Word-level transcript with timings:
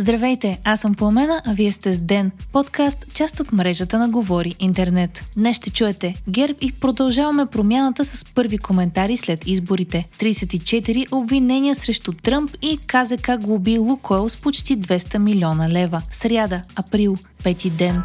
Здравейте, 0.00 0.58
аз 0.64 0.80
съм 0.80 0.94
Пламена, 0.94 1.42
а 1.46 1.52
вие 1.52 1.72
сте 1.72 1.94
с 1.94 1.98
Ден, 1.98 2.30
подкаст, 2.52 3.14
част 3.14 3.40
от 3.40 3.52
мрежата 3.52 3.98
на 3.98 4.08
Говори 4.08 4.54
Интернет. 4.60 5.24
Днес 5.36 5.56
ще 5.56 5.70
чуете 5.70 6.14
ГЕРБ 6.28 6.58
и 6.60 6.72
продължаваме 6.72 7.46
промяната 7.46 8.04
с 8.04 8.24
първи 8.34 8.58
коментари 8.58 9.16
след 9.16 9.46
изборите. 9.46 10.08
34 10.18 11.12
обвинения 11.12 11.74
срещу 11.74 12.12
Тръмп 12.12 12.50
и 12.62 12.78
КЗК 12.78 13.30
глоби 13.40 13.78
Лукойл 13.78 14.28
с 14.28 14.36
почти 14.36 14.78
200 14.78 15.18
милиона 15.18 15.68
лева. 15.68 16.02
Сряда, 16.12 16.62
април, 16.76 17.16
пети 17.44 17.70
ден. 17.70 18.02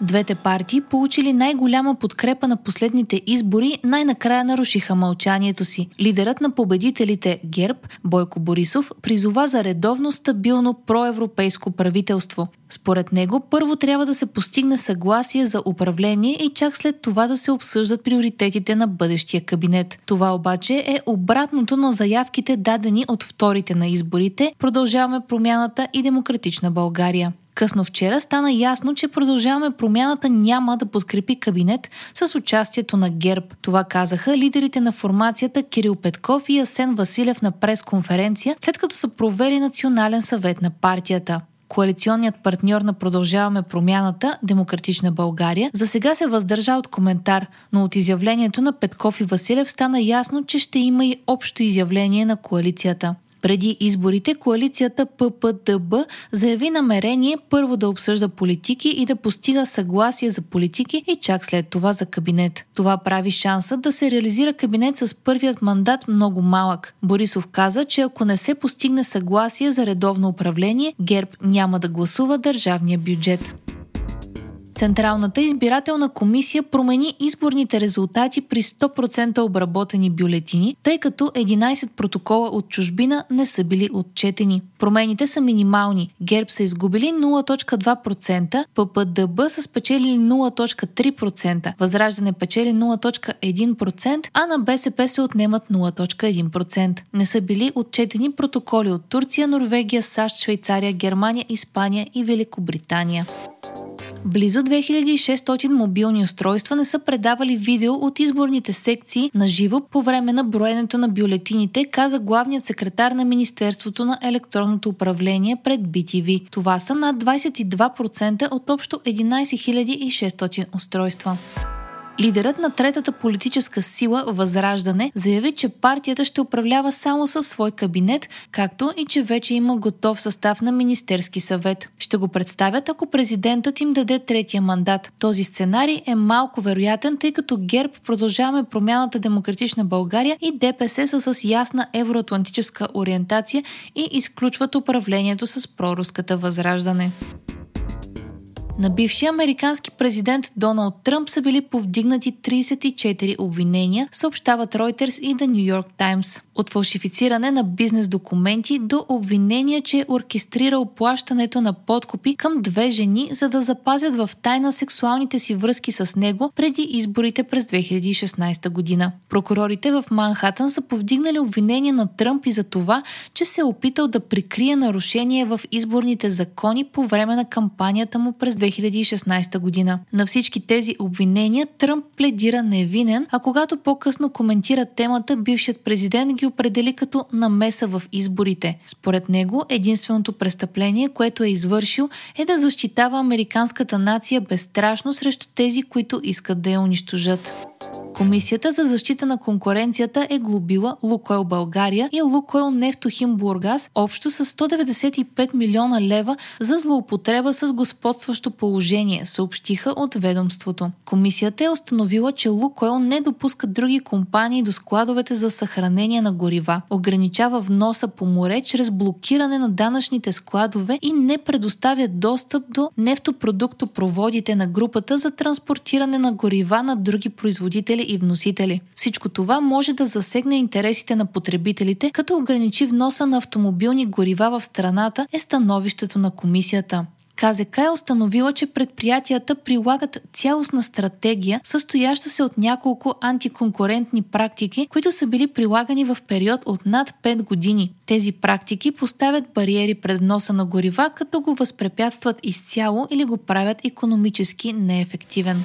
Двете 0.00 0.34
партии, 0.34 0.80
получили 0.80 1.32
най-голяма 1.32 1.94
подкрепа 1.94 2.48
на 2.48 2.56
последните 2.56 3.22
избори, 3.26 3.78
най-накрая 3.84 4.44
нарушиха 4.44 4.94
мълчанието 4.94 5.64
си. 5.64 5.88
Лидерът 6.00 6.40
на 6.40 6.50
победителите 6.50 7.40
ГЕРБ, 7.44 7.78
Бойко 8.04 8.40
Борисов, 8.40 8.90
призова 9.02 9.48
за 9.48 9.64
редовно 9.64 10.12
стабилно 10.12 10.74
проевропейско 10.86 11.70
правителство. 11.70 12.48
Според 12.68 13.12
него, 13.12 13.40
първо 13.50 13.76
трябва 13.76 14.06
да 14.06 14.14
се 14.14 14.26
постигне 14.26 14.76
съгласие 14.76 15.46
за 15.46 15.62
управление 15.66 16.32
и 16.32 16.50
чак 16.54 16.76
след 16.76 17.00
това 17.02 17.26
да 17.26 17.36
се 17.36 17.52
обсъждат 17.52 18.04
приоритетите 18.04 18.74
на 18.74 18.86
бъдещия 18.86 19.44
кабинет. 19.44 19.98
Това 20.06 20.34
обаче 20.34 20.84
е 20.86 21.00
обратното 21.06 21.76
на 21.76 21.92
заявките 21.92 22.56
дадени 22.56 23.04
от 23.08 23.22
вторите 23.22 23.74
на 23.74 23.86
изборите. 23.86 24.52
Продължаваме 24.58 25.20
промяната 25.28 25.88
и 25.92 26.02
демократична 26.02 26.70
България. 26.70 27.32
Късно 27.58 27.84
вчера 27.84 28.20
стана 28.20 28.52
ясно, 28.52 28.94
че 28.94 29.08
продължаваме 29.08 29.70
промяната 29.70 30.28
няма 30.28 30.76
да 30.76 30.86
подкрепи 30.86 31.40
кабинет 31.40 31.90
с 32.14 32.34
участието 32.34 32.96
на 32.96 33.10
ГЕРБ. 33.10 33.46
Това 33.62 33.84
казаха 33.84 34.38
лидерите 34.38 34.80
на 34.80 34.92
формацията 34.92 35.62
Кирил 35.62 35.94
Петков 35.94 36.48
и 36.48 36.58
Асен 36.58 36.94
Василев 36.94 37.42
на 37.42 37.50
пресконференция, 37.50 38.56
след 38.60 38.78
като 38.78 38.96
са 38.96 39.08
провели 39.08 39.60
национален 39.60 40.22
съвет 40.22 40.62
на 40.62 40.70
партията. 40.70 41.40
Коалиционният 41.68 42.34
партньор 42.42 42.80
на 42.80 42.92
Продължаваме 42.92 43.62
промяната, 43.62 44.38
Демократична 44.42 45.12
България, 45.12 45.70
за 45.74 45.86
сега 45.86 46.14
се 46.14 46.26
въздържа 46.26 46.74
от 46.74 46.88
коментар, 46.88 47.46
но 47.72 47.84
от 47.84 47.96
изявлението 47.96 48.62
на 48.62 48.72
Петков 48.72 49.20
и 49.20 49.24
Василев 49.24 49.70
стана 49.70 50.00
ясно, 50.00 50.44
че 50.44 50.58
ще 50.58 50.78
има 50.78 51.04
и 51.04 51.16
общо 51.26 51.62
изявление 51.62 52.24
на 52.24 52.36
коалицията. 52.36 53.14
Преди 53.42 53.76
изборите 53.80 54.34
коалицията 54.34 55.06
ППДБ 55.06 55.94
заяви 56.32 56.70
намерение 56.70 57.36
първо 57.50 57.76
да 57.76 57.88
обсъжда 57.88 58.28
политики 58.28 58.88
и 58.88 59.06
да 59.06 59.16
постига 59.16 59.66
съгласие 59.66 60.30
за 60.30 60.42
политики 60.42 61.04
и 61.06 61.18
чак 61.20 61.44
след 61.44 61.68
това 61.68 61.92
за 61.92 62.06
кабинет. 62.06 62.66
Това 62.74 62.96
прави 62.96 63.30
шанса 63.30 63.76
да 63.76 63.92
се 63.92 64.10
реализира 64.10 64.52
кабинет 64.52 64.96
с 64.96 65.14
първият 65.14 65.62
мандат 65.62 66.08
много 66.08 66.42
малък. 66.42 66.94
Борисов 67.02 67.46
каза, 67.46 67.84
че 67.84 68.00
ако 68.00 68.24
не 68.24 68.36
се 68.36 68.54
постигне 68.54 69.04
съгласие 69.04 69.72
за 69.72 69.86
редовно 69.86 70.28
управление, 70.28 70.94
ГЕРБ 71.00 71.30
няма 71.42 71.78
да 71.78 71.88
гласува 71.88 72.38
държавния 72.38 72.98
бюджет. 72.98 73.54
Централната 74.78 75.40
избирателна 75.40 76.08
комисия 76.08 76.62
промени 76.62 77.16
изборните 77.20 77.80
резултати 77.80 78.40
при 78.40 78.62
100% 78.62 79.38
обработени 79.38 80.10
бюлетини, 80.10 80.76
тъй 80.82 80.98
като 80.98 81.24
11 81.24 81.88
протокола 81.96 82.48
от 82.48 82.68
чужбина 82.68 83.24
не 83.30 83.46
са 83.46 83.64
били 83.64 83.88
отчетени. 83.92 84.62
Промените 84.78 85.26
са 85.26 85.40
минимални. 85.40 86.14
ГЕРБ 86.22 86.50
са 86.50 86.62
изгубили 86.62 87.06
0.2%, 87.06 88.64
ППДБ 88.74 89.40
са 89.48 89.62
спечелили 89.62 90.18
0.3%, 90.18 91.72
Възраждане 91.78 92.32
печели 92.32 92.72
0.1%, 92.72 94.28
а 94.34 94.46
на 94.46 94.58
БСП 94.58 95.08
се 95.08 95.20
отнемат 95.20 95.68
0.1%. 95.68 97.00
Не 97.14 97.26
са 97.26 97.40
били 97.40 97.72
отчетени 97.74 98.32
протоколи 98.32 98.90
от 98.90 99.04
Турция, 99.04 99.48
Норвегия, 99.48 100.02
САЩ, 100.02 100.42
Швейцария, 100.42 100.92
Германия, 100.92 101.44
Испания 101.48 102.06
и 102.14 102.24
Великобритания. 102.24 103.26
Близо 104.24 104.58
2600 104.58 105.68
мобилни 105.68 106.22
устройства 106.22 106.76
не 106.76 106.84
са 106.84 106.98
предавали 106.98 107.56
видео 107.56 107.94
от 107.94 108.18
изборните 108.18 108.72
секции 108.72 109.30
на 109.34 109.46
живо 109.46 109.80
по 109.80 110.02
време 110.02 110.32
на 110.32 110.44
броенето 110.44 110.98
на 110.98 111.08
бюлетините, 111.08 111.84
каза 111.84 112.18
главният 112.18 112.64
секретар 112.64 113.12
на 113.12 113.24
Министерството 113.24 114.04
на 114.04 114.18
електронното 114.22 114.88
управление 114.88 115.56
пред 115.64 115.80
BTV. 115.80 116.50
Това 116.50 116.78
са 116.78 116.94
над 116.94 117.24
22% 117.24 118.52
от 118.52 118.70
общо 118.70 118.96
11 118.96 120.08
600 120.08 120.64
устройства. 120.74 121.36
Лидерът 122.20 122.58
на 122.58 122.70
третата 122.70 123.12
политическа 123.12 123.82
сила 123.82 124.24
Възраждане 124.28 125.12
заяви, 125.14 125.52
че 125.52 125.68
партията 125.68 126.24
ще 126.24 126.40
управлява 126.40 126.92
само 126.92 127.26
със 127.26 127.46
свой 127.46 127.70
кабинет, 127.70 128.28
както 128.50 128.92
и 128.96 129.04
че 129.04 129.22
вече 129.22 129.54
има 129.54 129.76
готов 129.76 130.20
състав 130.20 130.62
на 130.62 130.72
Министерски 130.72 131.40
съвет. 131.40 131.90
Ще 131.98 132.16
го 132.16 132.28
представят, 132.28 132.88
ако 132.88 133.06
президентът 133.06 133.80
им 133.80 133.92
даде 133.92 134.18
третия 134.18 134.62
мандат. 134.62 135.12
Този 135.18 135.44
сценарий 135.44 136.02
е 136.06 136.14
малко 136.14 136.60
вероятен, 136.60 137.16
тъй 137.16 137.32
като 137.32 137.58
ГЕРБ 137.60 137.92
продължаваме 138.06 138.64
промяната 138.64 139.18
Демократична 139.18 139.84
България 139.84 140.36
и 140.40 140.58
ДПС 140.58 141.06
са 141.06 141.34
с 141.34 141.44
ясна 141.44 141.86
евроатлантическа 141.92 142.88
ориентация 142.94 143.64
и 143.94 144.08
изключват 144.10 144.74
управлението 144.74 145.46
с 145.46 145.68
проруската 145.76 146.36
възраждане. 146.36 147.10
На 148.78 148.90
бившия 148.90 149.30
американски 149.30 149.90
президент 149.90 150.52
Доналд 150.56 150.94
Тръмп 151.04 151.30
са 151.30 151.42
били 151.42 151.60
повдигнати 151.60 152.32
34 152.32 153.36
обвинения, 153.38 154.08
съобщават 154.12 154.74
Reuters 154.74 155.20
и 155.20 155.36
The 155.36 155.46
New 155.46 155.74
York 155.74 155.86
Times. 155.98 156.42
От 156.54 156.70
фалшифициране 156.70 157.50
на 157.50 157.64
бизнес 157.64 158.08
документи 158.08 158.78
до 158.78 159.04
обвинения, 159.08 159.82
че 159.82 159.98
е 159.98 160.04
оркестрирал 160.08 160.84
плащането 160.84 161.60
на 161.60 161.72
подкупи 161.72 162.36
към 162.36 162.62
две 162.62 162.90
жени, 162.90 163.28
за 163.32 163.48
да 163.48 163.62
запазят 163.62 164.16
в 164.16 164.30
тайна 164.42 164.72
сексуалните 164.72 165.38
си 165.38 165.54
връзки 165.54 165.92
с 165.92 166.16
него 166.16 166.52
преди 166.56 166.82
изборите 166.82 167.42
през 167.42 167.64
2016 167.64 168.70
година. 168.70 169.12
Прокурорите 169.28 169.92
в 169.92 170.04
Манхатън 170.10 170.70
са 170.70 170.88
повдигнали 170.88 171.38
обвинения 171.38 171.94
на 171.94 172.06
Тръмп 172.06 172.46
и 172.46 172.52
за 172.52 172.64
това, 172.64 173.02
че 173.34 173.44
се 173.44 173.60
е 173.60 173.64
опитал 173.64 174.08
да 174.08 174.20
прикрие 174.20 174.76
нарушение 174.76 175.44
в 175.44 175.60
изборните 175.72 176.30
закони 176.30 176.84
по 176.84 177.04
време 177.04 177.36
на 177.36 177.44
кампанията 177.44 178.18
му 178.18 178.32
през 178.32 178.54
2016 178.54 178.67
2016 178.70 179.58
година. 179.58 179.98
На 180.12 180.26
всички 180.26 180.60
тези 180.60 180.96
обвинения 180.98 181.66
Тръмп 181.78 182.04
пледира 182.16 182.62
невинен, 182.62 183.26
а 183.30 183.38
когато 183.38 183.76
по-късно 183.76 184.30
коментира 184.30 184.86
темата, 184.86 185.36
бившият 185.36 185.80
президент 185.80 186.34
ги 186.34 186.46
определи 186.46 186.92
като 186.92 187.24
намеса 187.32 187.86
в 187.86 188.02
изборите. 188.12 188.78
Според 188.86 189.28
него, 189.28 189.64
единственото 189.68 190.32
престъпление, 190.32 191.08
което 191.08 191.42
е 191.44 191.48
извършил, 191.48 192.08
е 192.38 192.44
да 192.44 192.58
защитава 192.58 193.18
американската 193.18 193.98
нация 193.98 194.40
безстрашно 194.40 195.12
срещу 195.12 195.46
тези, 195.54 195.82
които 195.82 196.20
искат 196.24 196.62
да 196.62 196.70
я 196.70 196.80
унищожат. 196.80 197.67
Комисията 198.18 198.72
за 198.72 198.84
защита 198.84 199.26
на 199.26 199.38
конкуренцията 199.38 200.26
е 200.30 200.38
глобила 200.38 200.96
Лукойл 201.02 201.44
България 201.44 202.08
и 202.12 202.22
Лукойл 202.22 202.70
Нефтохим 202.70 203.36
Бургас 203.36 203.90
общо 203.94 204.30
с 204.30 204.44
195 204.44 205.54
милиона 205.54 206.00
лева 206.00 206.36
за 206.60 206.78
злоупотреба 206.78 207.52
с 207.52 207.72
господстващо 207.72 208.50
положение, 208.50 209.26
съобщиха 209.26 209.90
от 209.96 210.14
ведомството. 210.14 210.90
Комисията 211.04 211.64
е 211.64 211.70
установила, 211.70 212.32
че 212.32 212.48
Лукойл 212.48 212.98
не 212.98 213.20
допуска 213.20 213.66
други 213.66 214.00
компании 214.00 214.62
до 214.62 214.72
складовете 214.72 215.34
за 215.34 215.50
съхранение 215.50 216.20
на 216.20 216.32
горива, 216.32 216.82
ограничава 216.90 217.60
вноса 217.60 218.08
по 218.08 218.26
море 218.26 218.62
чрез 218.64 218.90
блокиране 218.90 219.58
на 219.58 219.68
данъчните 219.68 220.32
складове 220.32 220.98
и 221.02 221.12
не 221.12 221.38
предоставя 221.38 222.08
достъп 222.08 222.62
до 222.70 222.90
нефтопродуктопроводите 222.98 224.54
на 224.56 224.66
групата 224.66 225.18
за 225.18 225.30
транспортиране 225.30 226.18
на 226.18 226.32
горива 226.32 226.82
на 226.82 226.96
други 226.96 227.28
производители 227.28 227.67
и 227.76 228.18
вносители. 228.18 228.80
Всичко 228.96 229.28
това 229.28 229.60
може 229.60 229.92
да 229.92 230.06
засегне 230.06 230.56
интересите 230.56 231.16
на 231.16 231.26
потребителите, 231.26 232.10
като 232.10 232.36
ограничи 232.36 232.86
вноса 232.86 233.26
на 233.26 233.36
автомобилни 233.36 234.06
горива 234.06 234.50
в 234.50 234.64
страната, 234.64 235.26
е 235.32 235.38
становището 235.38 236.18
на 236.18 236.30
комисията. 236.30 237.06
КЗК 237.38 237.78
е 237.78 237.90
установила, 237.90 238.52
че 238.52 238.66
предприятията 238.66 239.54
прилагат 239.54 240.20
цялостна 240.32 240.82
стратегия, 240.82 241.60
състояща 241.64 242.30
се 242.30 242.42
от 242.42 242.58
няколко 242.58 243.14
антиконкурентни 243.20 244.22
практики, 244.22 244.86
които 244.90 245.12
са 245.12 245.26
били 245.26 245.46
прилагани 245.46 246.04
в 246.04 246.16
период 246.28 246.60
от 246.66 246.86
над 246.86 247.14
5 247.22 247.42
години. 247.42 247.92
Тези 248.06 248.32
практики 248.32 248.90
поставят 248.90 249.44
бариери 249.54 249.94
пред 249.94 250.20
носа 250.20 250.52
на 250.52 250.64
горива, 250.64 251.10
като 251.14 251.40
го 251.40 251.54
възпрепятстват 251.54 252.40
изцяло 252.42 253.06
или 253.10 253.24
го 253.24 253.36
правят 253.36 253.84
економически 253.84 254.72
неефективен. 254.72 255.64